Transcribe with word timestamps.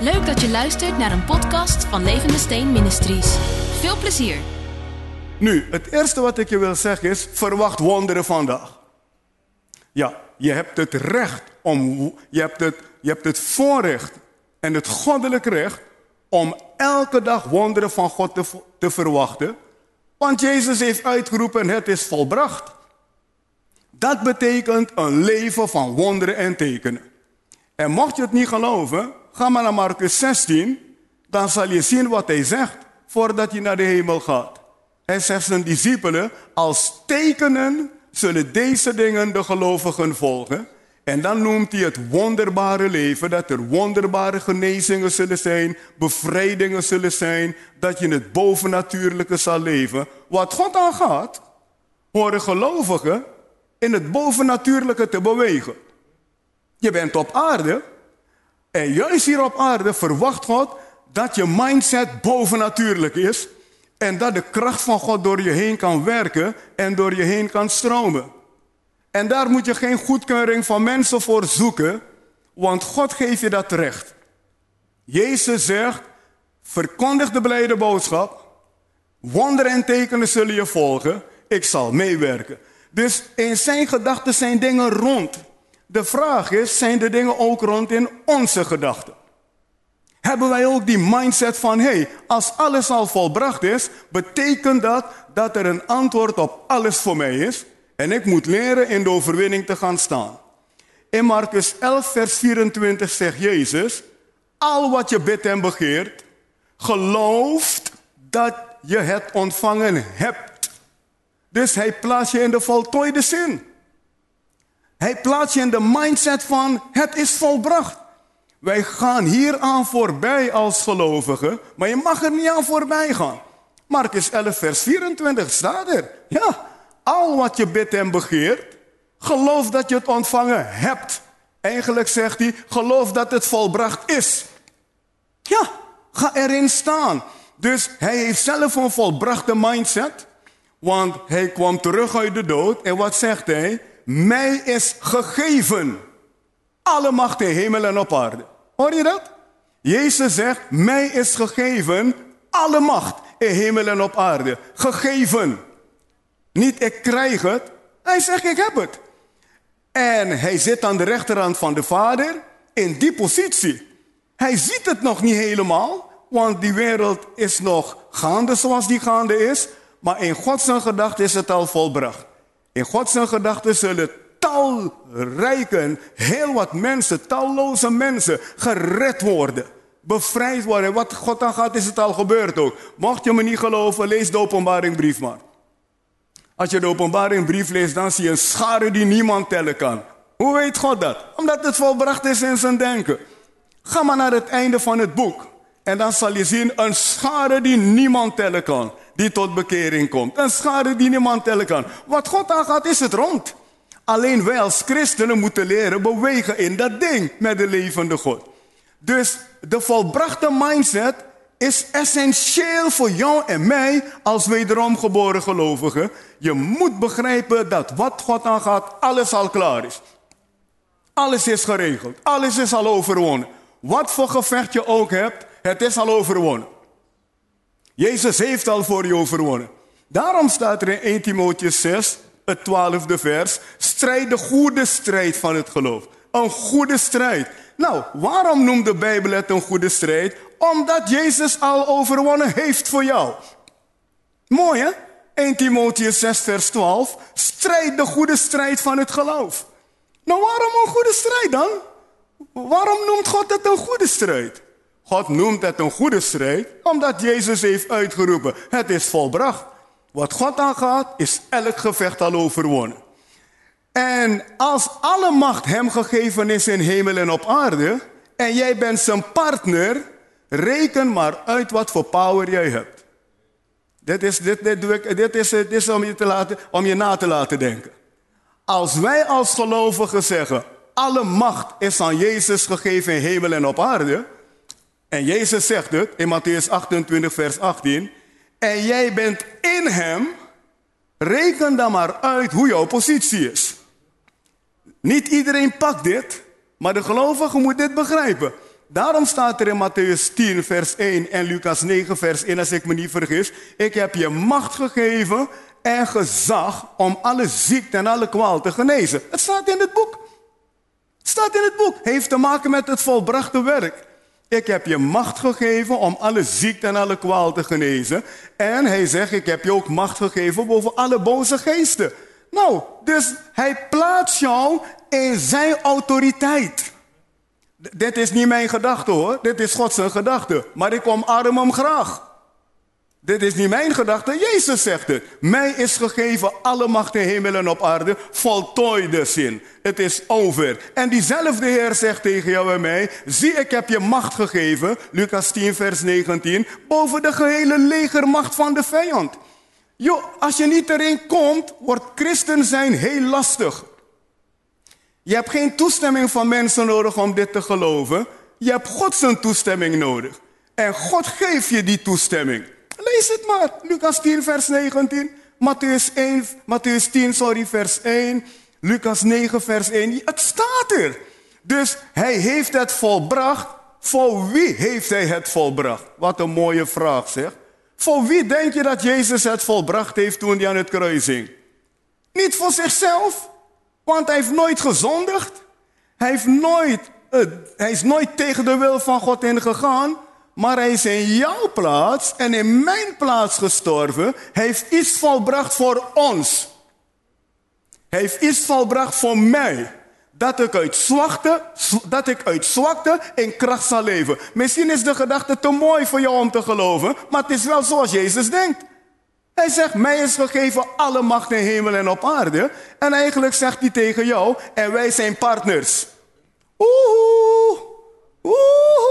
Leuk 0.00 0.26
dat 0.26 0.40
je 0.40 0.48
luistert 0.48 0.98
naar 0.98 1.12
een 1.12 1.24
podcast 1.24 1.84
van 1.84 2.04
Levende 2.04 2.38
Steen 2.38 2.72
Ministries. 2.72 3.36
Veel 3.80 3.96
plezier. 3.96 4.36
Nu, 5.38 5.66
het 5.70 5.92
eerste 5.92 6.20
wat 6.20 6.38
ik 6.38 6.48
je 6.48 6.58
wil 6.58 6.74
zeggen 6.74 7.10
is: 7.10 7.28
verwacht 7.32 7.78
wonderen 7.78 8.24
vandaag. 8.24 8.80
Ja, 9.92 10.20
je 10.36 10.52
hebt 10.52 10.76
het 10.76 10.94
recht 10.94 11.42
om, 11.62 12.14
je 12.30 12.40
hebt 12.40 12.60
het, 12.60 12.76
je 13.00 13.08
hebt 13.08 13.24
het 13.24 13.38
voorrecht 13.38 14.12
en 14.60 14.74
het 14.74 14.86
goddelijk 14.86 15.46
recht 15.46 15.80
om 16.28 16.56
elke 16.76 17.22
dag 17.22 17.44
wonderen 17.44 17.90
van 17.90 18.08
God 18.08 18.34
te, 18.34 18.44
te 18.78 18.90
verwachten. 18.90 19.56
Want 20.18 20.40
Jezus 20.40 20.80
heeft 20.80 21.04
uitgeroepen: 21.04 21.68
het 21.68 21.88
is 21.88 22.02
volbracht. 22.02 22.74
Dat 23.90 24.22
betekent 24.22 24.90
een 24.94 25.24
leven 25.24 25.68
van 25.68 25.94
wonderen 25.94 26.36
en 26.36 26.56
tekenen. 26.56 27.02
En 27.74 27.90
mocht 27.90 28.16
je 28.16 28.22
het 28.22 28.32
niet 28.32 28.48
geloven, 28.48 29.12
ga 29.36 29.48
maar 29.48 29.62
naar 29.62 29.74
Marcus 29.74 30.18
16, 30.18 30.96
dan 31.28 31.48
zal 31.48 31.70
je 31.70 31.82
zien 31.82 32.08
wat 32.08 32.26
hij 32.26 32.44
zegt 32.44 32.76
voordat 33.06 33.52
je 33.52 33.60
naar 33.60 33.76
de 33.76 33.82
hemel 33.82 34.20
gaat. 34.20 34.60
Hij 35.04 35.20
zegt 35.20 35.46
zijn 35.46 35.62
discipelen, 35.62 36.30
als 36.54 37.02
tekenen 37.06 37.90
zullen 38.10 38.52
deze 38.52 38.94
dingen 38.94 39.32
de 39.32 39.42
gelovigen 39.42 40.16
volgen. 40.16 40.68
En 41.04 41.20
dan 41.20 41.42
noemt 41.42 41.72
hij 41.72 41.80
het 41.80 42.08
wonderbare 42.08 42.88
leven, 42.88 43.30
dat 43.30 43.50
er 43.50 43.68
wonderbare 43.68 44.40
genezingen 44.40 45.12
zullen 45.12 45.38
zijn, 45.38 45.76
bevrijdingen 45.98 46.82
zullen 46.82 47.12
zijn, 47.12 47.56
dat 47.78 47.98
je 47.98 48.08
het 48.08 48.32
bovennatuurlijke 48.32 49.36
zal 49.36 49.60
leven. 49.60 50.06
Wat 50.28 50.52
God 50.52 50.76
aangaat, 50.76 51.42
horen 52.12 52.40
gelovigen 52.40 53.24
in 53.78 53.92
het 53.92 54.12
bovennatuurlijke 54.12 55.08
te 55.08 55.20
bewegen. 55.20 55.74
Je 56.78 56.90
bent 56.90 57.16
op 57.16 57.30
aarde 57.32 57.82
en 58.76 58.92
juist 58.92 59.26
hier 59.26 59.44
op 59.44 59.58
aarde 59.58 59.94
verwacht 59.94 60.44
God 60.44 60.76
dat 61.12 61.34
je 61.34 61.46
mindset 61.46 62.20
bovennatuurlijk 62.20 63.14
is 63.14 63.48
en 63.98 64.18
dat 64.18 64.34
de 64.34 64.42
kracht 64.50 64.80
van 64.80 64.98
God 64.98 65.24
door 65.24 65.42
je 65.42 65.50
heen 65.50 65.76
kan 65.76 66.04
werken 66.04 66.54
en 66.76 66.94
door 66.94 67.14
je 67.14 67.22
heen 67.22 67.50
kan 67.50 67.68
stromen. 67.68 68.32
En 69.10 69.28
daar 69.28 69.50
moet 69.50 69.66
je 69.66 69.74
geen 69.74 69.98
goedkeuring 69.98 70.66
van 70.66 70.82
mensen 70.82 71.20
voor 71.20 71.44
zoeken, 71.44 72.02
want 72.54 72.82
God 72.82 73.12
geeft 73.12 73.40
je 73.40 73.50
dat 73.50 73.72
recht. 73.72 74.14
Jezus 75.04 75.66
zegt, 75.66 76.00
verkondig 76.62 77.30
de 77.30 77.40
blijde 77.40 77.76
boodschap, 77.76 78.46
wonderen 79.20 79.72
en 79.72 79.84
tekenen 79.84 80.28
zullen 80.28 80.54
je 80.54 80.66
volgen, 80.66 81.22
ik 81.48 81.64
zal 81.64 81.92
meewerken. 81.92 82.58
Dus 82.90 83.22
in 83.36 83.56
zijn 83.56 83.86
gedachten 83.86 84.34
zijn 84.34 84.58
dingen 84.58 84.90
rond. 84.90 85.36
De 85.86 86.04
vraag 86.04 86.50
is, 86.50 86.78
zijn 86.78 86.98
de 86.98 87.10
dingen 87.10 87.38
ook 87.38 87.60
rond 87.60 87.90
in 87.90 88.08
onze 88.24 88.64
gedachten? 88.64 89.14
Hebben 90.20 90.48
wij 90.48 90.66
ook 90.66 90.86
die 90.86 90.98
mindset 90.98 91.58
van, 91.58 91.78
hey, 91.78 92.08
als 92.26 92.52
alles 92.56 92.90
al 92.90 93.06
volbracht 93.06 93.62
is, 93.62 93.88
betekent 94.08 94.82
dat 94.82 95.04
dat 95.34 95.56
er 95.56 95.66
een 95.66 95.86
antwoord 95.86 96.38
op 96.38 96.64
alles 96.66 96.96
voor 96.96 97.16
mij 97.16 97.36
is 97.36 97.64
en 97.96 98.12
ik 98.12 98.24
moet 98.24 98.46
leren 98.46 98.88
in 98.88 99.02
de 99.02 99.10
overwinning 99.10 99.66
te 99.66 99.76
gaan 99.76 99.98
staan. 99.98 100.38
In 101.10 101.24
Marcus 101.24 101.78
11, 101.78 102.06
vers 102.06 102.38
24 102.38 103.10
zegt 103.10 103.38
Jezus, 103.38 104.02
al 104.58 104.90
wat 104.90 105.10
je 105.10 105.20
bidt 105.20 105.46
en 105.46 105.60
begeert, 105.60 106.24
gelooft 106.76 107.92
dat 108.30 108.54
je 108.80 108.98
het 108.98 109.30
ontvangen 109.32 110.04
hebt. 110.06 110.70
Dus 111.48 111.74
hij 111.74 111.92
plaatst 111.92 112.32
je 112.32 112.42
in 112.42 112.50
de 112.50 112.60
voltooide 112.60 113.22
zin. 113.22 113.62
Hij 114.98 115.16
plaatst 115.20 115.54
je 115.54 115.60
in 115.60 115.70
de 115.70 115.80
mindset 115.80 116.42
van 116.42 116.82
het 116.92 117.16
is 117.16 117.30
volbracht. 117.30 117.96
Wij 118.58 118.82
gaan 118.82 119.24
hier 119.24 119.58
aan 119.58 119.86
voorbij 119.86 120.52
als 120.52 120.82
gelovigen, 120.82 121.60
maar 121.76 121.88
je 121.88 121.96
mag 121.96 122.22
er 122.22 122.30
niet 122.30 122.48
aan 122.48 122.64
voorbij 122.64 123.14
gaan. 123.14 123.40
Marcus 123.86 124.30
11, 124.30 124.58
vers 124.58 124.82
24 124.82 125.50
staat 125.50 125.94
er. 125.94 126.10
Ja, 126.28 126.66
al 127.02 127.36
wat 127.36 127.56
je 127.56 127.66
bidt 127.66 127.94
en 127.94 128.10
begeert, 128.10 128.76
geloof 129.18 129.70
dat 129.70 129.88
je 129.88 129.94
het 129.94 130.08
ontvangen 130.08 130.66
hebt. 130.68 131.20
Eigenlijk 131.60 132.08
zegt 132.08 132.38
hij, 132.38 132.54
geloof 132.68 133.12
dat 133.12 133.30
het 133.30 133.46
volbracht 133.46 134.10
is. 134.10 134.44
Ja, 135.42 135.70
ga 136.12 136.34
erin 136.34 136.68
staan. 136.68 137.22
Dus 137.56 137.90
hij 137.98 138.16
heeft 138.16 138.42
zelf 138.42 138.74
een 138.74 138.90
volbrachte 138.90 139.56
mindset, 139.56 140.26
want 140.78 141.16
hij 141.26 141.48
kwam 141.48 141.80
terug 141.80 142.16
uit 142.16 142.34
de 142.34 142.44
dood. 142.44 142.82
En 142.82 142.96
wat 142.96 143.16
zegt 143.16 143.46
hij? 143.46 143.82
Mij 144.06 144.56
is 144.64 144.96
gegeven 145.00 146.00
alle 146.82 147.10
macht 147.10 147.40
in 147.40 147.54
hemel 147.54 147.84
en 147.84 147.98
op 147.98 148.12
aarde. 148.12 148.44
Hoor 148.76 148.94
je 148.94 149.02
dat? 149.02 149.22
Jezus 149.80 150.34
zegt, 150.34 150.60
mij 150.70 151.06
is 151.06 151.34
gegeven 151.34 152.14
alle 152.50 152.80
macht 152.80 153.20
in 153.38 153.54
hemel 153.54 153.86
en 153.86 154.02
op 154.02 154.16
aarde. 154.16 154.58
Gegeven. 154.74 155.58
Niet 156.52 156.82
ik 156.82 157.02
krijg 157.02 157.42
het. 157.42 157.62
Hij 158.02 158.20
zegt, 158.20 158.44
ik 158.44 158.56
heb 158.56 158.74
het. 158.74 159.00
En 159.92 160.38
hij 160.38 160.58
zit 160.58 160.84
aan 160.84 160.96
de 160.96 161.04
rechterhand 161.04 161.58
van 161.58 161.74
de 161.74 161.82
Vader 161.82 162.42
in 162.72 162.98
die 162.98 163.12
positie. 163.12 163.86
Hij 164.36 164.56
ziet 164.56 164.86
het 164.86 165.02
nog 165.02 165.22
niet 165.22 165.34
helemaal, 165.34 166.10
want 166.30 166.60
die 166.60 166.72
wereld 166.72 167.26
is 167.34 167.60
nog 167.60 167.96
gaande 168.10 168.54
zoals 168.54 168.88
die 168.88 169.00
gaande 169.00 169.46
is. 169.46 169.68
Maar 169.98 170.22
in 170.22 170.34
Gods 170.34 170.68
gedachte 170.68 171.22
is 171.22 171.34
het 171.34 171.50
al 171.50 171.66
volbracht. 171.66 172.26
In 172.76 172.84
Gods 172.84 173.14
gedachten 173.18 173.76
zullen 173.76 174.10
talrijken, 174.38 175.98
heel 176.14 176.52
wat 176.52 176.72
mensen, 176.72 177.26
talloze 177.26 177.90
mensen 177.90 178.40
gered 178.56 179.20
worden. 179.20 179.64
Bevrijd 180.00 180.64
worden. 180.64 180.92
Wat 180.92 181.14
God 181.14 181.42
aan 181.42 181.54
gaat, 181.54 181.74
is 181.74 181.86
het 181.86 181.98
al 181.98 182.12
gebeurd 182.12 182.58
ook. 182.58 182.76
Mocht 182.96 183.24
je 183.24 183.32
me 183.32 183.42
niet 183.42 183.58
geloven, 183.58 184.08
lees 184.08 184.30
de 184.30 184.38
openbaringbrief 184.38 185.20
maar. 185.20 185.38
Als 186.54 186.70
je 186.70 186.80
de 186.80 186.86
openbaringbrief 186.86 187.70
leest, 187.70 187.94
dan 187.94 188.12
zie 188.12 188.24
je 188.24 188.30
een 188.30 188.38
schare 188.38 188.90
die 188.90 189.04
niemand 189.04 189.48
tellen 189.48 189.76
kan. 189.76 190.02
Hoe 190.36 190.54
weet 190.54 190.78
God 190.78 191.00
dat? 191.00 191.24
Omdat 191.36 191.64
het 191.64 191.76
volbracht 191.76 192.24
is 192.24 192.42
in 192.42 192.56
zijn 192.56 192.76
denken. 192.76 193.18
Ga 193.82 194.02
maar 194.02 194.16
naar 194.16 194.32
het 194.32 194.48
einde 194.48 194.80
van 194.80 194.98
het 194.98 195.14
boek. 195.14 195.46
En 195.82 195.98
dan 195.98 196.12
zal 196.12 196.34
je 196.34 196.44
zien 196.44 196.72
een 196.76 196.94
schare 196.94 197.60
die 197.60 197.76
niemand 197.76 198.36
tellen 198.36 198.62
kan 198.62 198.92
die 199.16 199.32
tot 199.32 199.54
bekering 199.54 200.08
komt. 200.08 200.38
Een 200.38 200.50
schade 200.50 200.96
die 200.96 201.08
niemand 201.08 201.44
tellen 201.44 201.66
kan. 201.66 201.84
Wat 202.04 202.28
God 202.28 202.50
aangaat 202.50 202.86
is 202.86 203.00
het 203.00 203.12
rond. 203.14 203.54
Alleen 204.04 204.44
wij 204.44 204.60
als 204.60 204.82
christenen 204.84 205.38
moeten 205.38 205.66
leren 205.66 206.02
bewegen 206.02 206.58
in 206.58 206.76
dat 206.76 207.00
ding 207.00 207.32
met 207.38 207.58
de 207.58 207.66
levende 207.66 208.16
God. 208.16 208.42
Dus 208.98 209.38
de 209.60 209.80
volbrachte 209.80 210.48
mindset 210.58 211.14
is 211.58 211.86
essentieel 211.92 212.90
voor 212.90 213.10
jou 213.10 213.42
en 213.46 213.66
mij 213.66 214.04
als 214.22 214.46
wederom 214.46 214.98
geboren 214.98 215.42
gelovigen. 215.42 216.10
Je 216.38 216.52
moet 216.52 216.98
begrijpen 216.98 217.68
dat 217.68 217.92
wat 217.96 218.22
God 218.24 218.44
aangaat, 218.44 218.84
alles 219.00 219.32
al 219.32 219.48
klaar 219.48 219.84
is. 219.84 220.00
Alles 221.14 221.48
is 221.48 221.64
geregeld. 221.64 222.18
Alles 222.22 222.58
is 222.58 222.74
al 222.74 222.86
overwonnen. 222.86 223.48
Wat 223.80 224.10
voor 224.10 224.28
gevecht 224.28 224.72
je 224.72 224.86
ook 224.86 225.10
hebt, 225.10 225.46
het 225.62 225.82
is 225.82 225.96
al 225.98 226.08
overwonnen. 226.08 226.68
Jezus 227.96 228.38
heeft 228.38 228.68
al 228.68 228.84
voor 228.84 229.06
je 229.06 229.14
overwonnen. 229.14 229.70
Daarom 230.08 230.48
staat 230.48 230.82
er 230.82 230.88
in 230.88 231.00
1 231.00 231.22
Timotheus 231.22 231.80
6, 231.80 232.18
het 232.44 232.64
twaalfde 232.64 233.18
vers, 233.18 233.60
strijd 233.78 234.30
de 234.30 234.36
goede 234.36 234.84
strijd 234.84 235.36
van 235.36 235.56
het 235.56 235.68
geloof. 235.68 236.08
Een 236.30 236.50
goede 236.50 236.98
strijd. 236.98 237.48
Nou, 237.76 238.02
waarom 238.12 238.64
noemt 238.64 238.84
de 238.84 238.94
Bijbel 238.94 239.30
het 239.30 239.50
een 239.50 239.60
goede 239.60 239.88
strijd? 239.88 240.36
Omdat 240.58 241.08
Jezus 241.10 241.60
al 241.60 241.86
overwonnen 241.86 242.52
heeft 242.54 242.88
voor 242.88 243.04
jou. 243.04 243.34
Mooi 244.48 244.80
hè? 244.80 244.90
1 245.34 245.56
Timotheus 245.56 246.18
6 246.18 246.40
vers 246.40 246.70
12, 246.70 247.16
strijd 247.34 247.96
de 247.96 248.06
goede 248.06 248.36
strijd 248.36 248.80
van 248.80 248.98
het 248.98 249.10
geloof. 249.10 249.66
Nou, 250.24 250.40
waarom 250.40 250.72
een 250.84 250.92
goede 250.92 251.12
strijd 251.12 251.52
dan? 251.52 251.68
Waarom 252.52 252.98
noemt 253.06 253.28
God 253.28 253.50
het 253.50 253.66
een 253.66 253.76
goede 253.76 254.06
strijd? 254.06 254.62
God 255.08 255.28
noemt 255.28 255.62
het 255.62 255.78
een 255.78 255.90
goede 255.90 256.20
strijd, 256.20 256.68
omdat 256.82 257.20
Jezus 257.20 257.62
heeft 257.62 257.90
uitgeroepen, 257.90 258.54
het 258.70 258.90
is 258.90 259.06
volbracht. 259.06 259.64
Wat 260.12 260.32
God 260.32 260.58
aangaat, 260.58 261.14
is 261.16 261.40
elk 261.48 261.76
gevecht 261.76 262.20
al 262.20 262.32
overwonnen. 262.32 262.96
En 263.92 264.42
als 264.56 264.88
alle 265.00 265.30
macht 265.30 265.64
hem 265.64 265.90
gegeven 265.90 266.50
is 266.50 266.68
in 266.68 266.80
hemel 266.80 267.16
en 267.16 267.30
op 267.30 267.46
aarde, 267.46 268.00
en 268.36 268.54
jij 268.54 268.76
bent 268.76 268.98
zijn 268.98 269.24
partner, 269.32 270.02
reken 270.48 271.12
maar 271.12 271.38
uit 271.44 271.70
wat 271.70 271.90
voor 271.90 272.04
power 272.04 272.50
jij 272.50 272.68
hebt. 272.68 273.04
Dit 274.00 274.22
is, 274.22 274.38
dit, 274.38 274.64
dit, 274.64 274.80
doe 274.80 274.94
ik, 274.94 275.16
dit 275.16 275.34
is, 275.34 275.48
dit 275.48 275.88
om, 275.88 276.04
je 276.04 276.14
te 276.14 276.24
laten, 276.24 276.58
om 276.70 276.86
je 276.86 276.94
na 276.94 277.16
te 277.16 277.26
laten 277.26 277.58
denken. 277.58 277.90
Als 278.64 278.94
wij 278.94 279.24
als 279.24 279.54
gelovigen 279.54 280.22
zeggen, 280.22 280.64
alle 280.94 281.24
macht 281.24 281.74
is 281.78 282.00
aan 282.00 282.16
Jezus 282.16 282.66
gegeven 282.66 283.12
in 283.12 283.20
hemel 283.20 283.52
en 283.52 283.66
op 283.66 283.80
aarde, 283.80 284.24
en 285.16 285.24
Jezus 285.24 285.66
zegt 285.66 285.90
het 285.90 286.10
in 286.16 286.28
Matthäus 286.28 286.68
28, 286.68 287.32
vers 287.32 287.60
18. 287.60 288.10
En 288.58 288.82
jij 288.82 289.12
bent 289.12 289.44
in 289.60 289.86
hem. 289.86 290.28
Reken 291.18 291.76
dan 291.76 291.92
maar 291.92 292.20
uit 292.20 292.52
hoe 292.52 292.68
jouw 292.68 292.86
positie 292.86 293.50
is. 293.50 293.74
Niet 295.00 295.28
iedereen 295.28 295.76
pakt 295.76 296.04
dit, 296.04 296.42
maar 296.78 296.94
de 296.94 297.02
gelovige 297.02 297.58
moet 297.58 297.78
dit 297.78 297.94
begrijpen. 297.94 298.52
Daarom 298.88 299.26
staat 299.26 299.60
er 299.60 299.68
in 299.68 299.90
Matthäus 299.90 300.34
10, 300.34 300.64
vers 300.64 300.96
1 300.96 301.30
en 301.30 301.44
Lucas 301.44 301.80
9, 301.80 302.16
vers 302.16 302.44
1, 302.44 302.58
als 302.58 302.72
ik 302.72 302.84
me 302.84 302.94
niet 302.94 303.10
vergis. 303.10 303.52
Ik 303.76 303.94
heb 303.94 304.14
je 304.14 304.28
macht 304.28 304.74
gegeven 304.74 305.48
en 305.82 306.06
gezag 306.06 306.86
om 306.96 307.18
alle 307.22 307.48
ziekte 307.48 307.96
en 307.96 308.06
alle 308.06 308.28
kwaal 308.28 308.60
te 308.60 308.72
genezen. 308.72 309.22
Het 309.30 309.40
staat 309.40 309.68
in 309.68 309.80
het 309.80 309.92
boek. 309.92 310.28
Het 311.18 311.28
staat 311.28 311.56
in 311.56 311.62
het 311.62 311.76
boek. 311.76 311.94
Heeft 312.02 312.28
te 312.28 312.36
maken 312.36 312.70
met 312.70 312.86
het 312.86 313.00
volbrachte 313.00 313.62
werk. 313.62 314.05
Ik 314.48 314.66
heb 314.66 314.86
je 314.86 314.98
macht 314.98 315.38
gegeven 315.38 315.98
om 315.98 316.16
alle 316.20 316.42
ziekte 316.42 316.86
en 316.86 316.96
alle 316.96 317.18
kwaal 317.18 317.52
te 317.52 317.64
genezen. 317.64 318.24
En 318.56 318.86
hij 318.86 319.06
zegt, 319.06 319.32
ik 319.32 319.46
heb 319.46 319.64
je 319.64 319.72
ook 319.72 319.88
macht 319.88 320.16
gegeven 320.16 320.66
boven 320.66 320.94
alle 320.94 321.20
boze 321.20 321.58
geesten. 321.58 322.12
Nou, 322.50 322.82
dus 323.04 323.34
hij 323.52 323.86
plaatst 323.90 324.40
jou 324.40 324.80
in 325.08 325.38
zijn 325.38 325.76
autoriteit. 325.82 326.92
Dit 327.76 328.16
is 328.16 328.32
niet 328.32 328.46
mijn 328.46 328.68
gedachte 328.68 329.10
hoor, 329.10 329.38
dit 329.42 329.60
is 329.60 329.74
Gods 329.74 329.98
gedachte. 330.00 330.66
Maar 330.74 330.92
ik 330.92 331.06
omarm 331.06 331.58
hem 331.58 331.72
graag. 331.72 332.22
Dit 333.26 333.42
is 333.42 333.54
niet 333.54 333.68
mijn 333.68 333.94
gedachte, 333.94 334.38
Jezus 334.52 334.82
zegt 334.82 335.08
het. 335.08 335.24
Mij 335.40 335.70
is 335.70 335.96
gegeven 335.96 336.52
alle 336.62 336.88
macht 336.88 337.14
in 337.14 337.28
hemel 337.28 337.54
en 337.54 337.68
op 337.68 337.82
aarde. 337.82 338.16
Voltooi 338.30 339.08
de 339.08 339.24
zin. 339.24 339.62
Het 339.82 339.98
is 339.98 340.22
over. 340.26 340.90
En 340.94 341.08
diezelfde 341.08 341.66
Heer 341.66 341.94
zegt 341.94 342.22
tegen 342.22 342.50
jou 342.50 342.72
en 342.72 342.80
mij: 342.80 343.10
Zie, 343.24 343.52
ik 343.52 343.70
heb 343.70 343.88
je 343.88 343.98
macht 343.98 344.34
gegeven. 344.34 344.96
Lucas 345.10 345.50
10, 345.50 345.74
vers 345.74 346.02
19. 346.02 346.66
Boven 346.88 347.22
de 347.22 347.32
gehele 347.32 347.78
legermacht 347.78 348.54
van 348.54 348.74
de 348.74 348.82
vijand. 348.82 349.34
Jo, 349.96 350.30
als 350.38 350.56
je 350.56 350.66
niet 350.66 350.90
erin 350.90 351.26
komt, 351.26 351.72
wordt 351.78 352.04
christen 352.14 352.64
zijn 352.64 352.92
heel 352.92 353.22
lastig. 353.22 353.84
Je 355.22 355.34
hebt 355.34 355.50
geen 355.50 355.76
toestemming 355.76 356.30
van 356.30 356.48
mensen 356.48 356.86
nodig 356.86 357.16
om 357.16 357.34
dit 357.34 357.52
te 357.52 357.62
geloven. 357.62 358.26
Je 358.58 358.70
hebt 358.70 358.88
Gods 358.88 359.24
toestemming 359.40 359.96
nodig. 359.96 360.40
En 360.74 360.94
God 360.94 361.26
geeft 361.26 361.68
je 361.68 361.82
die 361.82 362.02
toestemming. 362.02 362.74
Lees 362.96 363.28
het 363.28 363.46
maar. 363.46 363.70
Lucas 363.82 364.20
10, 364.20 364.42
vers 364.42 364.68
19. 364.68 365.30
Matthäus, 365.58 366.12
1, 366.14 366.44
Matthäus 366.64 367.10
10, 367.10 367.34
sorry, 367.34 367.66
vers 367.66 368.00
1. 368.00 368.44
Lucas 368.80 369.22
9, 369.22 369.62
vers 369.62 369.90
1. 369.90 370.22
Het 370.24 370.40
staat 370.40 370.92
er. 370.96 371.18
Dus 371.62 371.96
hij 372.12 372.34
heeft 372.34 372.72
het 372.72 372.92
volbracht. 372.92 373.66
Voor 374.00 374.50
wie 374.50 374.74
heeft 374.74 375.08
hij 375.08 375.26
het 375.26 375.48
volbracht? 375.48 376.04
Wat 376.16 376.40
een 376.40 376.50
mooie 376.50 376.86
vraag 376.86 377.28
zeg. 377.28 377.52
Voor 377.96 378.24
wie 378.24 378.46
denk 378.46 378.74
je 378.74 378.82
dat 378.82 379.02
Jezus 379.02 379.44
het 379.44 379.64
volbracht 379.64 380.16
heeft 380.16 380.38
toen 380.38 380.58
hij 380.58 380.68
aan 380.68 380.76
het 380.76 380.90
kruis 380.90 381.26
hing? 381.26 381.50
Niet 382.32 382.56
voor 382.56 382.72
zichzelf, 382.72 383.50
want 384.04 384.26
hij 384.26 384.36
heeft 384.36 384.52
nooit 384.52 384.80
gezondigd. 384.80 385.52
Hij, 386.16 386.30
heeft 386.30 386.46
nooit, 386.46 387.00
uh, 387.30 387.44
hij 387.76 387.90
is 387.90 388.02
nooit 388.02 388.36
tegen 388.36 388.64
de 388.64 388.76
wil 388.76 389.00
van 389.00 389.20
God 389.20 389.44
ingegaan. 389.44 390.16
Maar 390.56 390.76
hij 390.76 390.90
is 390.90 391.04
in 391.04 391.26
jouw 391.26 391.72
plaats 391.74 392.34
en 392.36 392.54
in 392.54 392.84
mijn 392.84 393.16
plaats 393.18 393.58
gestorven. 393.58 394.34
Hij 394.52 394.64
heeft 394.64 394.90
iets 394.90 395.18
volbracht 395.18 395.74
voor 395.74 396.10
ons. 396.14 396.68
Hij 398.08 398.20
heeft 398.20 398.40
iets 398.40 398.58
volbracht 398.58 399.14
voor 399.14 399.38
mij. 399.38 399.92
Dat 400.30 400.60
ik 400.60 400.74
uit 400.74 400.96
zwakte, 400.96 401.62
dat 402.08 402.28
ik 402.28 402.42
uit 402.44 402.64
zwakte 402.64 403.20
in 403.34 403.56
kracht 403.56 403.86
zal 403.86 404.02
leven. 404.02 404.38
Misschien 404.54 404.90
is 404.90 405.04
de 405.04 405.14
gedachte 405.14 405.58
te 405.58 405.68
mooi 405.68 406.06
voor 406.06 406.20
jou 406.20 406.38
om 406.38 406.50
te 406.50 406.62
geloven, 406.62 407.16
maar 407.30 407.42
het 407.42 407.50
is 407.50 407.64
wel 407.64 407.82
zoals 407.82 408.10
Jezus 408.10 408.50
denkt. 408.50 408.84
Hij 409.54 409.68
zegt, 409.68 409.94
mij 409.94 410.18
is 410.18 410.34
gegeven 410.34 410.86
alle 410.96 411.22
macht 411.22 411.52
in 411.52 411.64
hemel 411.64 411.94
en 411.94 412.08
op 412.08 412.24
aarde. 412.24 412.70
En 412.98 413.12
eigenlijk 413.12 413.54
zegt 413.54 413.80
hij 413.80 413.90
tegen 413.90 414.26
jou, 414.26 414.56
en 414.74 414.92
wij 414.92 415.10
zijn 415.10 415.36
partners. 415.36 416.06
Oeh, 416.78 417.80
oeh, 418.42 419.05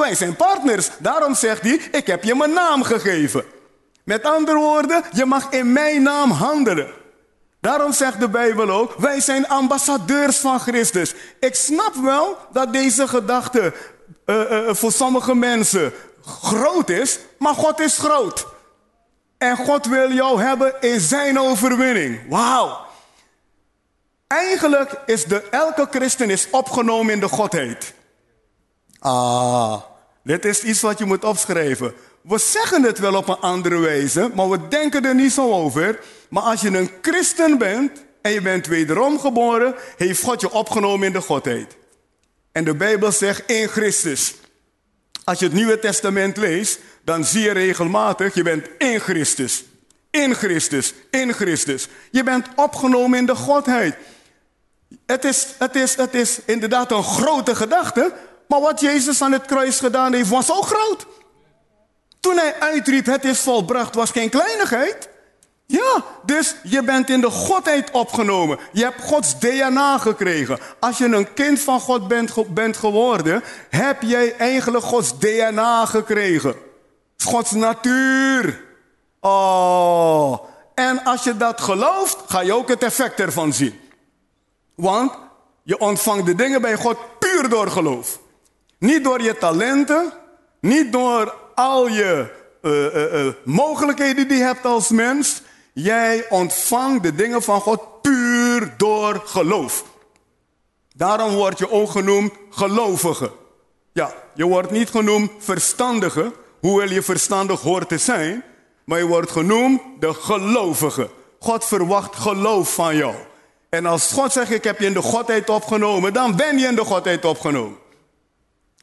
wij 0.00 0.14
zijn 0.14 0.36
partners. 0.36 0.90
Daarom 0.98 1.34
zegt 1.34 1.62
hij, 1.62 1.80
ik 1.92 2.06
heb 2.06 2.24
je 2.24 2.34
mijn 2.34 2.52
naam 2.52 2.82
gegeven. 2.82 3.44
Met 4.04 4.24
andere 4.24 4.58
woorden, 4.58 5.02
je 5.12 5.24
mag 5.24 5.50
in 5.50 5.72
mijn 5.72 6.02
naam 6.02 6.30
handelen. 6.30 6.92
Daarom 7.60 7.92
zegt 7.92 8.20
de 8.20 8.28
Bijbel 8.28 8.70
ook, 8.70 8.94
wij 8.98 9.20
zijn 9.20 9.48
ambassadeurs 9.48 10.36
van 10.36 10.60
Christus. 10.60 11.14
Ik 11.40 11.54
snap 11.54 11.94
wel 11.94 12.36
dat 12.52 12.72
deze 12.72 13.08
gedachte 13.08 13.72
uh, 14.26 14.50
uh, 14.50 14.74
voor 14.74 14.92
sommige 14.92 15.34
mensen 15.34 15.92
groot 16.24 16.88
is, 16.88 17.18
maar 17.38 17.54
God 17.54 17.80
is 17.80 17.98
groot. 17.98 18.46
En 19.38 19.56
God 19.56 19.86
wil 19.86 20.12
jou 20.12 20.42
hebben 20.42 20.74
in 20.80 21.00
zijn 21.00 21.38
overwinning. 21.38 22.20
Wauw. 22.28 22.78
Eigenlijk 24.26 25.02
is 25.06 25.24
de, 25.24 25.42
elke 25.50 25.86
christen 25.90 26.30
is 26.30 26.50
opgenomen 26.50 27.12
in 27.12 27.20
de 27.20 27.28
Godheid. 27.28 27.94
Ah, 28.98 29.80
dit 30.22 30.44
is 30.44 30.62
iets 30.62 30.80
wat 30.80 30.98
je 30.98 31.04
moet 31.04 31.24
opschrijven. 31.24 31.94
We 32.20 32.38
zeggen 32.38 32.82
het 32.82 32.98
wel 32.98 33.14
op 33.14 33.28
een 33.28 33.38
andere 33.38 33.78
wijze, 33.78 34.30
maar 34.34 34.48
we 34.50 34.68
denken 34.68 35.04
er 35.04 35.14
niet 35.14 35.32
zo 35.32 35.52
over. 35.52 36.00
Maar 36.28 36.42
als 36.42 36.60
je 36.60 36.68
een 36.68 36.90
christen 37.02 37.58
bent 37.58 38.04
en 38.22 38.32
je 38.32 38.42
bent 38.42 38.66
wederom 38.66 39.18
geboren, 39.18 39.74
heeft 39.96 40.22
God 40.22 40.40
je 40.40 40.50
opgenomen 40.50 41.06
in 41.06 41.12
de 41.12 41.20
Godheid. 41.20 41.76
En 42.52 42.64
de 42.64 42.74
Bijbel 42.74 43.12
zegt 43.12 43.50
in 43.50 43.68
Christus. 43.68 44.34
Als 45.24 45.38
je 45.38 45.44
het 45.44 45.54
Nieuwe 45.54 45.78
Testament 45.78 46.36
leest, 46.36 46.78
dan 47.04 47.24
zie 47.24 47.42
je 47.42 47.50
regelmatig, 47.50 48.34
je 48.34 48.42
bent 48.42 48.66
in 48.78 49.00
Christus. 49.00 49.64
In 50.10 50.34
Christus, 50.34 50.94
in 51.10 51.32
Christus. 51.32 51.88
Je 52.10 52.22
bent 52.22 52.46
opgenomen 52.56 53.18
in 53.18 53.26
de 53.26 53.34
Godheid. 53.34 53.96
Het 55.06 55.24
is, 55.24 55.46
het 55.58 55.76
is, 55.76 55.96
het 55.96 56.14
is 56.14 56.40
inderdaad 56.44 56.90
een 56.90 57.02
grote 57.02 57.54
gedachte, 57.54 58.12
maar 58.50 58.60
wat 58.60 58.80
Jezus 58.80 59.22
aan 59.22 59.32
het 59.32 59.46
kruis 59.46 59.78
gedaan 59.78 60.12
heeft, 60.12 60.28
was 60.28 60.46
zo 60.46 60.62
groot. 60.62 61.06
Toen 62.20 62.36
hij 62.36 62.60
uitriep, 62.60 63.06
het 63.06 63.24
is 63.24 63.40
volbracht, 63.40 63.94
was 63.94 64.10
geen 64.10 64.30
kleinigheid. 64.30 65.08
Ja, 65.66 66.04
dus 66.24 66.56
je 66.62 66.82
bent 66.82 67.10
in 67.10 67.20
de 67.20 67.30
Godheid 67.30 67.90
opgenomen. 67.90 68.58
Je 68.72 68.82
hebt 68.82 69.02
Gods 69.02 69.38
DNA 69.38 69.98
gekregen. 69.98 70.58
Als 70.80 70.98
je 70.98 71.04
een 71.04 71.32
kind 71.32 71.60
van 71.60 71.80
God 71.80 72.08
bent, 72.08 72.54
bent 72.54 72.76
geworden, 72.76 73.42
heb 73.68 74.02
jij 74.02 74.36
eigenlijk 74.36 74.84
Gods 74.84 75.18
DNA 75.18 75.86
gekregen. 75.86 76.54
Gods 77.24 77.50
natuur. 77.50 78.64
Oh. 79.20 80.38
En 80.74 81.04
als 81.04 81.24
je 81.24 81.36
dat 81.36 81.60
gelooft, 81.60 82.18
ga 82.26 82.40
je 82.40 82.54
ook 82.54 82.68
het 82.68 82.82
effect 82.82 83.20
ervan 83.20 83.52
zien. 83.52 83.80
Want 84.74 85.12
je 85.62 85.78
ontvangt 85.78 86.26
de 86.26 86.34
dingen 86.34 86.60
bij 86.60 86.76
God 86.76 86.96
puur 87.18 87.48
door 87.48 87.70
geloof. 87.70 88.18
Niet 88.80 89.04
door 89.04 89.22
je 89.22 89.38
talenten, 89.38 90.12
niet 90.60 90.92
door 90.92 91.34
al 91.54 91.88
je 91.88 92.26
uh, 92.62 92.94
uh, 92.94 93.24
uh, 93.24 93.32
mogelijkheden 93.44 94.28
die 94.28 94.36
je 94.36 94.44
hebt 94.44 94.64
als 94.64 94.88
mens. 94.88 95.42
Jij 95.72 96.26
ontvangt 96.28 97.02
de 97.02 97.14
dingen 97.14 97.42
van 97.42 97.60
God 97.60 98.02
puur 98.02 98.74
door 98.76 99.22
geloof. 99.24 99.84
Daarom 100.96 101.34
word 101.34 101.58
je 101.58 101.70
ook 101.70 101.90
genoemd 101.90 102.32
gelovige. 102.50 103.32
Ja, 103.92 104.14
je 104.34 104.44
wordt 104.44 104.70
niet 104.70 104.90
genoemd 104.90 105.30
verstandige, 105.38 106.32
hoewel 106.60 106.88
je 106.88 107.02
verstandig 107.02 107.60
hoort 107.60 107.88
te 107.88 107.98
zijn. 107.98 108.44
Maar 108.84 108.98
je 108.98 109.06
wordt 109.06 109.30
genoemd 109.30 109.80
de 109.98 110.14
gelovige. 110.14 111.10
God 111.38 111.64
verwacht 111.64 112.16
geloof 112.16 112.74
van 112.74 112.96
jou. 112.96 113.14
En 113.68 113.86
als 113.86 114.12
God 114.12 114.32
zegt, 114.32 114.50
ik 114.50 114.64
heb 114.64 114.78
je 114.78 114.86
in 114.86 114.92
de 114.92 115.02
Godheid 115.02 115.50
opgenomen, 115.50 116.12
dan 116.12 116.36
ben 116.36 116.58
je 116.58 116.66
in 116.66 116.74
de 116.74 116.84
Godheid 116.84 117.24
opgenomen. 117.24 117.79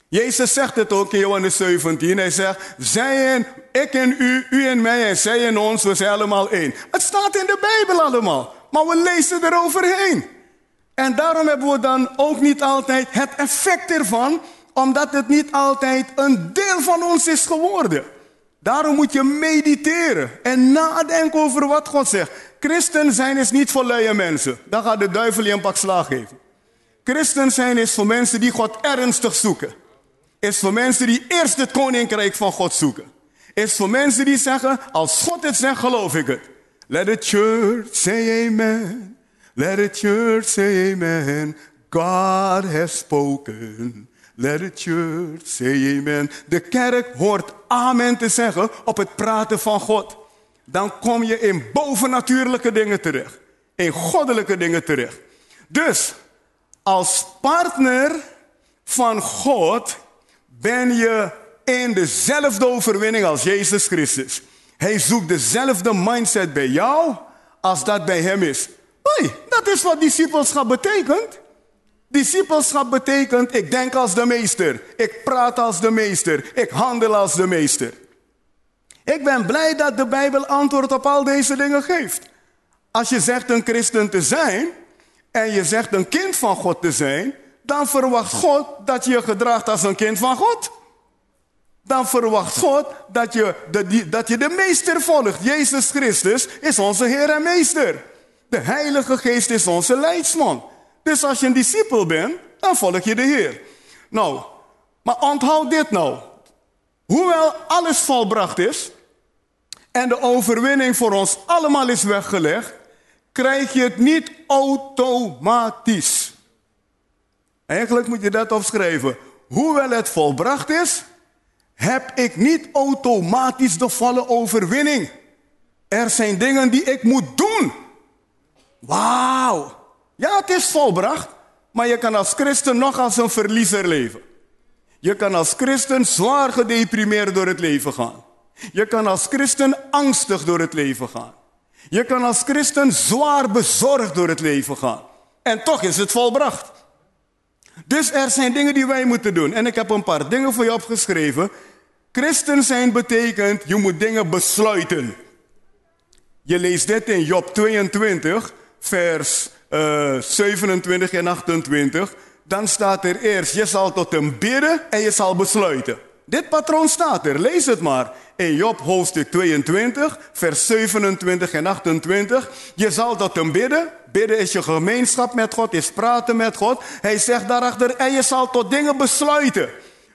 Jezus 0.09 0.53
zegt 0.53 0.75
het 0.75 0.93
ook 0.93 1.13
in 1.13 1.19
Johannes 1.19 1.55
17. 1.55 2.17
Hij 2.17 2.29
zegt, 2.29 2.59
zij 2.77 3.33
en 3.33 3.47
ik 3.71 3.93
en 3.93 4.15
u, 4.19 4.45
u 4.49 4.67
en 4.67 4.81
mij 4.81 5.07
en 5.07 5.17
zij 5.17 5.47
en 5.47 5.57
ons, 5.57 5.83
we 5.83 5.95
zijn 5.95 6.11
allemaal 6.11 6.49
één. 6.49 6.73
Het 6.91 7.01
staat 7.01 7.35
in 7.35 7.45
de 7.45 7.57
Bijbel 7.61 8.03
allemaal, 8.03 8.53
maar 8.71 8.85
we 8.85 8.95
lezen 8.95 9.43
eroverheen. 9.43 10.25
En 10.93 11.15
daarom 11.15 11.47
hebben 11.47 11.71
we 11.71 11.79
dan 11.79 12.09
ook 12.15 12.41
niet 12.41 12.61
altijd 12.61 13.07
het 13.09 13.29
effect 13.37 13.91
ervan, 13.91 14.41
omdat 14.73 15.11
het 15.11 15.27
niet 15.27 15.51
altijd 15.51 16.05
een 16.15 16.53
deel 16.53 16.79
van 16.79 17.03
ons 17.03 17.27
is 17.27 17.45
geworden. 17.45 18.03
Daarom 18.59 18.95
moet 18.95 19.13
je 19.13 19.23
mediteren 19.23 20.31
en 20.43 20.71
nadenken 20.71 21.39
over 21.39 21.67
wat 21.67 21.87
God 21.87 22.07
zegt. 22.07 22.31
Christen 22.59 23.13
zijn 23.13 23.37
is 23.37 23.51
niet 23.51 23.71
voor 23.71 23.85
luie 23.85 24.13
mensen. 24.13 24.59
Dan 24.65 24.83
gaat 24.83 24.99
de 24.99 25.09
duivel 25.09 25.43
je 25.43 25.51
een 25.51 25.61
pak 25.61 25.77
slaag 25.77 26.07
geven. 26.07 26.39
Christen 27.03 27.51
zijn 27.51 27.77
is 27.77 27.93
voor 27.93 28.07
mensen 28.07 28.39
die 28.39 28.51
God 28.51 28.77
ernstig 28.81 29.35
zoeken 29.35 29.85
is 30.39 30.57
voor 30.59 30.73
mensen 30.73 31.07
die 31.07 31.25
eerst 31.27 31.57
het 31.57 31.71
koninkrijk 31.71 32.35
van 32.35 32.51
God 32.51 32.73
zoeken. 32.73 33.11
Is 33.53 33.75
voor 33.75 33.89
mensen 33.89 34.25
die 34.25 34.37
zeggen, 34.37 34.79
als 34.91 35.21
God 35.21 35.43
het 35.43 35.55
zegt, 35.55 35.79
geloof 35.79 36.15
ik 36.15 36.27
het. 36.27 36.49
Let 36.87 37.05
the 37.05 37.17
church 37.19 37.87
say 37.91 38.47
amen. 38.47 39.17
Let 39.53 39.77
the 39.77 39.89
church 40.07 40.47
say 40.47 40.93
amen. 40.93 41.57
God 41.89 42.71
has 42.71 42.97
spoken. 42.97 44.09
Let 44.35 44.59
the 44.59 44.71
church 44.75 45.41
say 45.43 45.97
amen. 45.97 46.31
De 46.47 46.59
kerk 46.59 47.15
hoort 47.15 47.53
amen 47.67 48.17
te 48.17 48.29
zeggen 48.29 48.69
op 48.85 48.97
het 48.97 49.15
praten 49.15 49.59
van 49.59 49.79
God. 49.79 50.17
Dan 50.63 50.99
kom 50.99 51.23
je 51.23 51.39
in 51.39 51.65
bovennatuurlijke 51.73 52.71
dingen 52.71 53.01
terecht. 53.01 53.39
In 53.75 53.91
goddelijke 53.91 54.57
dingen 54.57 54.83
terecht. 54.83 55.17
Dus, 55.67 56.13
als 56.83 57.25
partner 57.41 58.11
van 58.83 59.21
God 59.21 59.97
ben 60.61 60.95
je 60.95 61.29
in 61.63 61.93
dezelfde 61.93 62.67
overwinning 62.67 63.25
als 63.25 63.43
Jezus 63.43 63.87
Christus. 63.87 64.41
Hij 64.77 64.99
zoekt 64.99 65.27
dezelfde 65.27 65.93
mindset 65.93 66.53
bij 66.53 66.67
jou 66.67 67.15
als 67.61 67.83
dat 67.83 68.05
bij 68.05 68.21
hem 68.21 68.43
is. 68.43 68.69
Hoi, 69.01 69.33
dat 69.49 69.67
is 69.67 69.83
wat 69.83 69.99
discipelschap 69.99 70.67
betekent. 70.67 71.39
Discipelschap 72.09 72.91
betekent, 72.91 73.55
ik 73.55 73.71
denk 73.71 73.95
als 73.95 74.15
de 74.15 74.25
meester, 74.25 74.81
ik 74.95 75.23
praat 75.23 75.59
als 75.59 75.81
de 75.81 75.91
meester, 75.91 76.51
ik 76.53 76.69
handel 76.69 77.15
als 77.15 77.33
de 77.33 77.47
meester. 77.47 77.93
Ik 79.03 79.23
ben 79.23 79.45
blij 79.45 79.75
dat 79.75 79.97
de 79.97 80.07
Bijbel 80.07 80.45
antwoord 80.45 80.91
op 80.91 81.05
al 81.05 81.23
deze 81.23 81.55
dingen 81.55 81.83
geeft. 81.83 82.21
Als 82.91 83.09
je 83.09 83.19
zegt 83.19 83.49
een 83.49 83.63
christen 83.65 84.09
te 84.09 84.21
zijn 84.21 84.67
en 85.31 85.51
je 85.51 85.65
zegt 85.65 85.93
een 85.93 86.09
kind 86.09 86.35
van 86.35 86.55
God 86.55 86.81
te 86.81 86.91
zijn, 86.91 87.35
dan 87.67 87.87
verwacht 87.87 88.33
God 88.33 88.65
dat 88.85 89.05
je 89.05 89.11
je 89.11 89.21
gedraagt 89.21 89.69
als 89.69 89.83
een 89.83 89.95
kind 89.95 90.17
van 90.17 90.35
God. 90.35 90.71
Dan 91.83 92.07
verwacht 92.07 92.57
God 92.57 92.85
dat 93.07 93.33
je 93.33 93.55
de, 93.71 94.09
dat 94.09 94.27
je 94.27 94.37
de 94.37 94.49
meester 94.49 95.01
volgt. 95.01 95.43
Jezus 95.43 95.89
Christus 95.89 96.47
is 96.61 96.79
onze 96.79 97.05
Heer 97.05 97.29
en 97.29 97.43
Meester. 97.43 98.03
De 98.49 98.57
Heilige 98.57 99.17
Geest 99.17 99.49
is 99.49 99.67
onze 99.67 99.97
leidsman. 99.97 100.63
Dus 101.03 101.23
als 101.23 101.39
je 101.39 101.45
een 101.45 101.53
discipel 101.53 102.05
bent, 102.05 102.35
dan 102.59 102.75
volg 102.75 103.03
je 103.03 103.15
de 103.15 103.21
Heer. 103.21 103.61
Nou, 104.09 104.41
maar 105.03 105.19
onthoud 105.19 105.69
dit 105.69 105.91
nou. 105.91 106.17
Hoewel 107.05 107.53
alles 107.67 107.99
volbracht 107.99 108.59
is 108.59 108.91
en 109.91 110.09
de 110.09 110.21
overwinning 110.21 110.97
voor 110.97 111.11
ons 111.11 111.37
allemaal 111.45 111.89
is 111.89 112.03
weggelegd, 112.03 112.73
krijg 113.31 113.73
je 113.73 113.81
het 113.81 113.97
niet 113.97 114.31
automatisch. 114.47 116.26
Eigenlijk 117.67 118.07
moet 118.07 118.21
je 118.21 118.29
dat 118.29 118.51
opschrijven. 118.51 119.17
Hoewel 119.47 119.89
het 119.89 120.09
volbracht 120.09 120.69
is, 120.69 121.03
heb 121.73 122.11
ik 122.15 122.35
niet 122.35 122.69
automatisch 122.73 123.77
de 123.77 123.89
volle 123.89 124.27
overwinning. 124.27 125.11
Er 125.87 126.09
zijn 126.09 126.37
dingen 126.37 126.69
die 126.69 126.83
ik 126.83 127.03
moet 127.03 127.37
doen. 127.37 127.71
Wauw. 128.79 129.75
Ja, 130.15 130.37
het 130.37 130.49
is 130.49 130.65
volbracht, 130.65 131.27
maar 131.71 131.87
je 131.87 131.97
kan 131.97 132.15
als 132.15 132.33
christen 132.33 132.77
nog 132.77 132.99
als 132.99 133.17
een 133.17 133.29
verliezer 133.29 133.87
leven. 133.87 134.21
Je 134.99 135.15
kan 135.15 135.35
als 135.35 135.53
christen 135.57 136.05
zwaar 136.05 136.51
gedeprimeerd 136.51 137.35
door 137.35 137.47
het 137.47 137.59
leven 137.59 137.93
gaan. 137.93 138.25
Je 138.71 138.85
kan 138.85 139.07
als 139.07 139.25
christen 139.25 139.77
angstig 139.91 140.43
door 140.43 140.59
het 140.59 140.73
leven 140.73 141.09
gaan. 141.09 141.33
Je 141.89 142.05
kan 142.05 142.23
als 142.23 142.41
christen 142.41 142.91
zwaar 142.91 143.51
bezorgd 143.51 144.15
door 144.15 144.27
het 144.27 144.39
leven 144.39 144.77
gaan. 144.77 145.01
En 145.43 145.63
toch 145.63 145.83
is 145.83 145.97
het 145.97 146.11
volbracht. 146.11 146.71
Dus 147.85 148.11
er 148.11 148.29
zijn 148.29 148.53
dingen 148.53 148.73
die 148.73 148.87
wij 148.87 149.05
moeten 149.05 149.33
doen. 149.33 149.53
En 149.53 149.65
ik 149.65 149.75
heb 149.75 149.89
een 149.89 150.03
paar 150.03 150.29
dingen 150.29 150.53
voor 150.53 150.63
je 150.63 150.73
opgeschreven. 150.73 151.49
Christen 152.11 152.63
zijn 152.63 152.91
betekent, 152.91 153.63
je 153.65 153.75
moet 153.75 153.99
dingen 153.99 154.29
besluiten. 154.29 155.15
Je 156.41 156.59
leest 156.59 156.87
dit 156.87 157.09
in 157.09 157.23
Job 157.23 157.53
22, 157.53 158.53
vers 158.79 159.49
uh, 159.69 160.15
eh, 160.15 160.21
27 160.21 161.11
en 161.11 161.27
28. 161.27 162.15
Dan 162.43 162.67
staat 162.67 163.05
er 163.05 163.19
eerst, 163.19 163.53
je 163.53 163.65
zal 163.65 163.93
tot 163.93 164.11
hem 164.11 164.37
bidden 164.39 164.81
en 164.89 164.99
je 164.99 165.11
zal 165.11 165.35
besluiten. 165.35 165.97
Dit 166.29 166.49
patroon 166.49 166.87
staat 166.87 167.25
er, 167.25 167.39
lees 167.39 167.65
het 167.65 167.81
maar. 167.81 168.11
In 168.35 168.55
Job 168.55 168.79
hoofdstuk 168.79 169.31
22, 169.31 170.19
vers 170.33 170.65
27 170.65 171.51
en 171.51 171.65
28. 171.65 172.49
Je 172.75 172.91
zal 172.91 173.15
tot 173.15 173.35
hem 173.35 173.51
bidden. 173.51 173.89
Bidden 174.11 174.37
is 174.37 174.51
je 174.51 174.63
gemeenschap 174.63 175.33
met 175.33 175.53
God, 175.53 175.73
is 175.73 175.91
praten 175.91 176.35
met 176.35 176.57
God. 176.57 176.81
Hij 177.01 177.17
zegt 177.17 177.47
daarachter, 177.47 177.95
en 177.95 178.11
je 178.11 178.21
zal 178.21 178.49
tot 178.49 178.71
dingen 178.71 178.97
besluiten. 178.97 179.69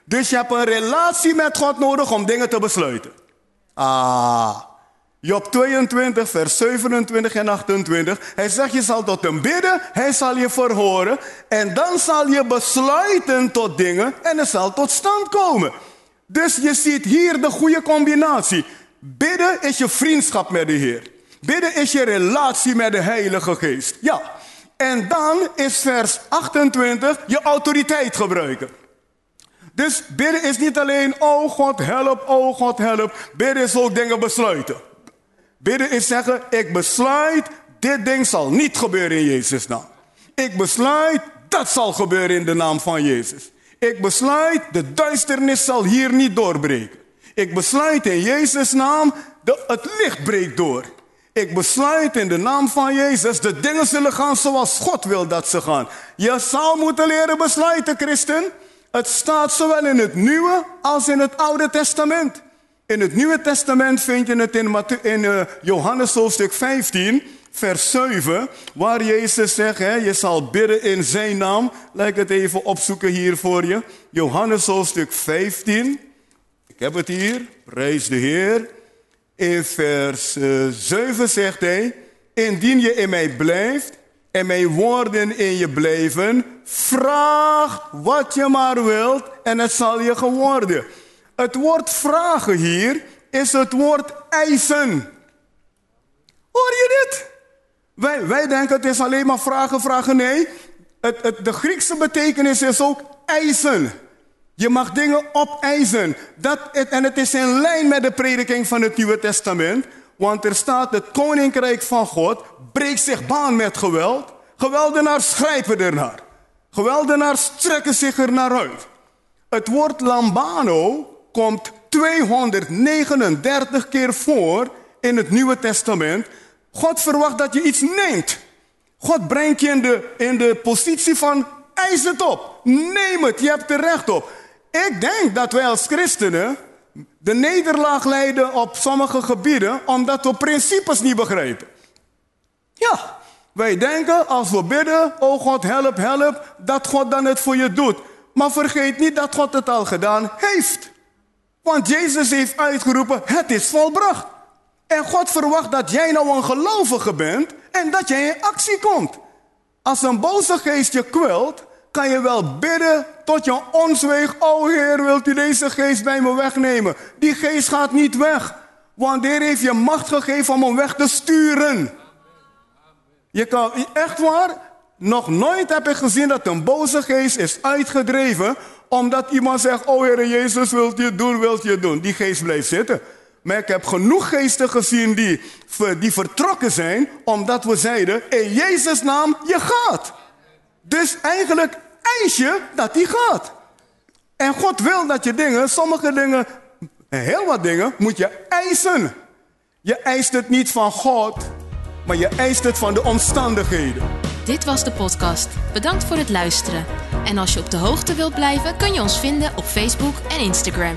Dus 0.05 0.29
je 0.29 0.35
hebt 0.35 0.51
een 0.51 0.63
relatie 0.63 1.35
met 1.35 1.57
God 1.57 1.79
nodig 1.79 2.11
om 2.11 2.25
dingen 2.25 2.49
te 2.49 2.59
besluiten. 2.59 3.11
Ah. 3.73 4.59
Job 5.19 5.51
22, 5.51 6.29
vers 6.29 6.57
27 6.57 7.33
en 7.33 7.47
28. 7.47 8.19
Hij 8.35 8.49
zegt, 8.49 8.73
je 8.73 8.81
zal 8.81 9.03
tot 9.03 9.21
hem 9.21 9.41
bidden, 9.41 9.81
hij 9.93 10.11
zal 10.11 10.37
je 10.37 10.49
verhoren. 10.49 11.17
En 11.49 11.73
dan 11.73 11.99
zal 11.99 12.27
je 12.27 12.45
besluiten 12.45 13.51
tot 13.51 13.77
dingen 13.77 14.13
en 14.21 14.37
het 14.37 14.47
zal 14.47 14.73
tot 14.73 14.91
stand 14.91 15.29
komen. 15.29 15.73
Dus 16.27 16.55
je 16.55 16.73
ziet 16.73 17.05
hier 17.05 17.41
de 17.41 17.49
goede 17.49 17.81
combinatie. 17.81 18.65
Bidden 18.99 19.61
is 19.61 19.77
je 19.77 19.89
vriendschap 19.89 20.49
met 20.49 20.67
de 20.67 20.73
Heer. 20.73 21.11
Bidden 21.41 21.75
is 21.75 21.91
je 21.91 22.03
relatie 22.03 22.75
met 22.75 22.91
de 22.91 23.01
Heilige 23.01 23.55
Geest. 23.55 23.97
Ja. 24.01 24.21
En 24.77 25.07
dan 25.07 25.47
is 25.55 25.77
vers 25.77 26.19
28 26.29 27.19
je 27.27 27.41
autoriteit 27.41 28.15
gebruiken. 28.15 28.69
Dus 29.73 30.03
bidden 30.07 30.43
is 30.43 30.57
niet 30.57 30.77
alleen, 30.77 31.21
oh 31.21 31.49
God 31.51 31.79
help, 31.79 32.23
oh 32.27 32.55
God 32.55 32.77
help. 32.77 33.29
Bidden 33.33 33.63
is 33.63 33.75
ook 33.75 33.95
dingen 33.95 34.19
besluiten. 34.19 34.75
Bidden 35.57 35.91
is 35.91 36.07
zeggen, 36.07 36.41
ik 36.49 36.73
besluit, 36.73 37.47
dit 37.79 38.05
ding 38.05 38.27
zal 38.27 38.49
niet 38.49 38.77
gebeuren 38.77 39.17
in 39.17 39.25
Jezus' 39.25 39.67
naam. 39.67 39.87
Ik 40.35 40.57
besluit, 40.57 41.21
dat 41.47 41.69
zal 41.69 41.93
gebeuren 41.93 42.35
in 42.35 42.45
de 42.45 42.53
naam 42.53 42.79
van 42.79 43.03
Jezus. 43.03 43.51
Ik 43.83 44.01
besluit, 44.01 44.61
de 44.71 44.93
duisternis 44.93 45.65
zal 45.65 45.83
hier 45.83 46.13
niet 46.13 46.35
doorbreken. 46.35 46.99
Ik 47.33 47.53
besluit 47.53 48.05
in 48.05 48.21
Jezus' 48.21 48.71
naam, 48.71 49.13
de, 49.41 49.63
het 49.67 49.89
licht 49.97 50.23
breekt 50.23 50.57
door. 50.57 50.85
Ik 51.33 51.53
besluit 51.53 52.15
in 52.15 52.27
de 52.27 52.37
naam 52.37 52.67
van 52.67 52.95
Jezus, 52.95 53.39
de 53.39 53.59
dingen 53.59 53.87
zullen 53.87 54.13
gaan 54.13 54.35
zoals 54.35 54.79
God 54.79 55.03
wil 55.03 55.27
dat 55.27 55.47
ze 55.47 55.61
gaan. 55.61 55.87
Je 56.15 56.39
zal 56.39 56.75
moeten 56.75 57.07
leren 57.07 57.37
besluiten, 57.37 57.95
christen. 57.97 58.43
Het 58.91 59.07
staat 59.07 59.53
zowel 59.53 59.85
in 59.85 59.97
het 59.97 60.15
Nieuwe 60.15 60.65
als 60.81 61.07
in 61.07 61.19
het 61.19 61.37
Oude 61.37 61.69
Testament. 61.69 62.41
In 62.85 63.01
het 63.01 63.15
Nieuwe 63.15 63.41
Testament 63.41 64.01
vind 64.01 64.27
je 64.27 64.35
het 64.35 64.55
in, 64.55 64.85
in 65.01 65.23
uh, 65.23 65.41
Johannes 65.61 66.13
hoofdstuk 66.13 66.53
15, 66.53 67.23
vers 67.55 67.91
7, 67.91 68.49
waar 68.73 69.03
Jezus 69.03 69.55
zegt, 69.55 69.77
hè, 69.77 69.95
je 69.95 70.13
zal 70.13 70.49
bidden 70.49 70.81
in 70.81 71.03
zijn 71.03 71.37
naam. 71.37 71.71
Laat 71.93 72.15
het 72.15 72.29
even 72.29 72.65
opzoeken 72.65 73.09
hier 73.09 73.37
voor 73.37 73.65
je. 73.65 73.83
Johannes 74.09 74.65
hoofdstuk 74.65 75.11
15. 75.11 75.99
Ik 76.67 76.79
heb 76.79 76.93
het 76.93 77.07
hier, 77.07 77.41
prijs 77.65 78.07
de 78.07 78.15
Heer. 78.15 78.69
In 79.35 79.63
vers 79.63 80.35
uh, 80.35 80.67
eh, 80.67 80.73
7 80.73 81.29
zegt 81.29 81.59
hij, 81.59 81.95
indien 82.33 82.79
je 82.79 82.93
in 82.93 83.09
mij 83.09 83.29
blijft 83.29 83.97
en 84.31 84.45
mijn 84.45 84.67
woorden 84.67 85.37
in 85.37 85.57
je 85.57 85.69
blijven, 85.69 86.45
vraag 86.63 87.89
wat 87.91 88.33
je 88.33 88.47
maar 88.49 88.85
wilt 88.85 89.23
en 89.43 89.59
het 89.59 89.71
zal 89.71 90.01
je 90.01 90.15
geworden. 90.15 90.85
Het 91.35 91.55
woord 91.55 91.89
vragen 91.89 92.57
hier 92.57 93.03
is 93.29 93.51
het 93.51 93.71
woord 93.71 94.13
eisen. 94.29 94.89
Hoor 96.51 96.71
je 96.71 97.05
dit? 97.09 97.32
Wij, 97.95 98.27
wij 98.27 98.47
denken 98.47 98.75
het 98.75 98.85
is 98.85 99.01
alleen 99.01 99.25
maar 99.25 99.39
vragen, 99.39 99.81
vragen. 99.81 100.15
Nee, 100.15 100.47
het, 101.01 101.39
de 101.43 101.53
Griekse 101.53 101.95
betekenis 101.95 102.61
is 102.61 102.81
ook 102.81 103.01
eisen. 103.25 103.91
Je 104.55 104.69
mag 104.69 104.91
dingen 104.91 105.25
opeisen. 105.33 106.15
Dat, 106.35 106.59
en 106.71 107.03
het 107.03 107.17
is 107.17 107.33
in 107.33 107.61
lijn 107.61 107.87
met 107.87 108.03
de 108.03 108.11
prediking 108.11 108.67
van 108.67 108.81
het 108.81 108.97
Nieuwe 108.97 109.19
Testament. 109.19 109.85
Want 110.15 110.45
er 110.45 110.55
staat, 110.55 110.91
het 110.91 111.11
koninkrijk 111.11 111.81
van 111.81 112.05
God 112.05 112.43
breekt 112.73 113.01
zich 113.01 113.25
baan 113.25 113.55
met 113.55 113.77
geweld. 113.77 114.33
Geweldenaars 114.57 115.33
grijpen 115.33 115.79
ernaar. 115.79 116.19
Geweldenaars 116.71 117.51
trekken 117.57 117.93
zich 117.93 118.17
er 118.17 118.31
naar 118.31 118.51
uit. 118.51 118.87
Het 119.49 119.67
woord 119.67 120.01
lambano 120.01 121.07
komt 121.31 121.71
239 121.89 123.89
keer 123.89 124.13
voor 124.13 124.69
in 125.01 125.17
het 125.17 125.29
Nieuwe 125.29 125.59
Testament. 125.59 126.27
God 126.73 127.01
verwacht 127.01 127.37
dat 127.37 127.53
je 127.53 127.61
iets 127.61 127.81
neemt. 127.81 128.37
God 128.97 129.27
brengt 129.27 129.61
je 129.61 129.69
in 129.69 129.81
de, 129.81 130.13
in 130.17 130.37
de 130.37 130.55
positie 130.55 131.15
van 131.15 131.45
eis 131.73 132.03
het 132.03 132.21
op. 132.21 132.59
Neem 132.63 133.23
het, 133.23 133.39
je 133.39 133.47
hebt 133.47 133.71
er 133.71 133.79
recht 133.79 134.09
op. 134.09 134.31
Ik 134.71 135.01
denk 135.01 135.35
dat 135.35 135.51
wij 135.51 135.65
als 135.67 135.85
christenen 135.85 136.57
de 137.17 137.33
nederlaag 137.33 138.05
leiden 138.05 138.53
op 138.53 138.75
sommige 138.75 139.21
gebieden 139.21 139.81
omdat 139.85 140.23
we 140.23 140.33
principes 140.33 141.01
niet 141.01 141.15
begrijpen. 141.15 141.67
Ja, 142.73 143.17
wij 143.51 143.77
denken 143.77 144.27
als 144.27 144.49
we 144.49 144.63
bidden, 144.63 145.13
oh 145.19 145.41
God 145.41 145.63
help, 145.63 145.97
help, 145.97 146.55
dat 146.57 146.87
God 146.87 147.11
dan 147.11 147.25
het 147.25 147.39
voor 147.39 147.55
je 147.55 147.73
doet. 147.73 147.97
Maar 148.33 148.51
vergeet 148.51 148.99
niet 148.99 149.15
dat 149.15 149.35
God 149.35 149.53
het 149.53 149.69
al 149.69 149.85
gedaan 149.85 150.31
heeft. 150.35 150.91
Want 151.61 151.87
Jezus 151.87 152.29
heeft 152.29 152.57
uitgeroepen, 152.57 153.21
het 153.25 153.51
is 153.51 153.67
volbracht. 153.67 154.25
En 154.93 155.03
God 155.03 155.29
verwacht 155.31 155.71
dat 155.71 155.91
jij 155.91 156.11
nou 156.11 156.29
een 156.29 156.43
gelovige 156.43 157.13
bent 157.13 157.51
en 157.71 157.91
dat 157.91 158.07
jij 158.07 158.27
in 158.27 158.41
actie 158.41 158.79
komt. 158.79 159.17
Als 159.81 160.01
een 160.01 160.19
boze 160.19 160.57
geest 160.57 160.93
je 160.93 161.03
kwelt, 161.03 161.63
kan 161.91 162.09
je 162.09 162.21
wel 162.21 162.57
bidden 162.57 163.05
tot 163.25 163.45
je 163.45 163.59
onzweeg. 163.71 164.35
O 164.39 164.67
Heer, 164.67 165.03
wilt 165.03 165.27
u 165.27 165.33
deze 165.33 165.69
geest 165.69 166.03
bij 166.03 166.21
me 166.21 166.35
wegnemen? 166.35 166.95
Die 167.19 167.35
geest 167.35 167.67
gaat 167.67 167.91
niet 167.91 168.17
weg. 168.17 168.55
Want 168.93 169.23
Heer 169.23 169.41
heeft 169.41 169.61
je 169.61 169.73
macht 169.73 170.07
gegeven 170.07 170.53
om 170.53 170.63
hem 170.63 170.75
weg 170.75 170.95
te 170.95 171.07
sturen. 171.07 171.91
Je 173.31 173.45
kan, 173.45 173.71
echt 173.93 174.19
waar, 174.19 174.49
Nog 174.97 175.27
nooit 175.27 175.69
heb 175.69 175.87
ik 175.87 175.95
gezien 175.95 176.27
dat 176.27 176.47
een 176.47 176.63
boze 176.63 177.01
geest 177.01 177.37
is 177.37 177.59
uitgedreven 177.61 178.55
omdat 178.89 179.31
iemand 179.31 179.61
zegt, 179.61 179.85
oh 179.85 180.03
Heer 180.03 180.27
Jezus, 180.27 180.71
wilt 180.71 180.97
je 180.97 181.15
doen, 181.15 181.39
wilt 181.39 181.63
je 181.63 181.79
doen. 181.79 181.99
Die 181.99 182.13
geest 182.13 182.43
blijft 182.43 182.67
zitten. 182.67 183.01
Maar 183.43 183.57
ik 183.57 183.67
heb 183.67 183.85
genoeg 183.85 184.29
geesten 184.29 184.69
gezien 184.69 185.13
die, 185.13 185.41
die 185.99 186.13
vertrokken 186.13 186.71
zijn 186.71 187.09
omdat 187.23 187.63
we 187.63 187.75
zeiden, 187.75 188.21
in 188.29 188.53
Jezus 188.53 189.01
naam, 189.01 189.37
je 189.47 189.59
gaat. 189.59 190.13
Dus 190.81 191.17
eigenlijk 191.21 191.77
eis 192.21 192.35
je 192.35 192.59
dat 192.75 192.93
die 192.93 193.07
gaat. 193.07 193.51
En 194.35 194.53
God 194.53 194.79
wil 194.79 195.07
dat 195.07 195.23
je 195.23 195.33
dingen, 195.33 195.69
sommige 195.69 196.13
dingen, 196.13 196.45
heel 197.09 197.45
wat 197.45 197.63
dingen, 197.63 197.93
moet 197.97 198.17
je 198.17 198.29
eisen. 198.49 199.13
Je 199.81 199.97
eist 199.99 200.33
het 200.33 200.49
niet 200.49 200.71
van 200.71 200.91
God, 200.91 201.35
maar 202.05 202.15
je 202.15 202.27
eist 202.27 202.63
het 202.63 202.77
van 202.77 202.93
de 202.93 203.03
omstandigheden. 203.03 204.03
Dit 204.45 204.65
was 204.65 204.83
de 204.83 204.91
podcast. 204.91 205.49
Bedankt 205.73 206.03
voor 206.03 206.17
het 206.17 206.29
luisteren. 206.29 206.85
En 207.25 207.37
als 207.37 207.53
je 207.53 207.59
op 207.59 207.71
de 207.71 207.77
hoogte 207.77 208.13
wilt 208.13 208.33
blijven, 208.33 208.77
kun 208.77 208.93
je 208.93 209.01
ons 209.01 209.19
vinden 209.19 209.51
op 209.57 209.63
Facebook 209.63 210.15
en 210.29 210.39
Instagram. 210.39 210.95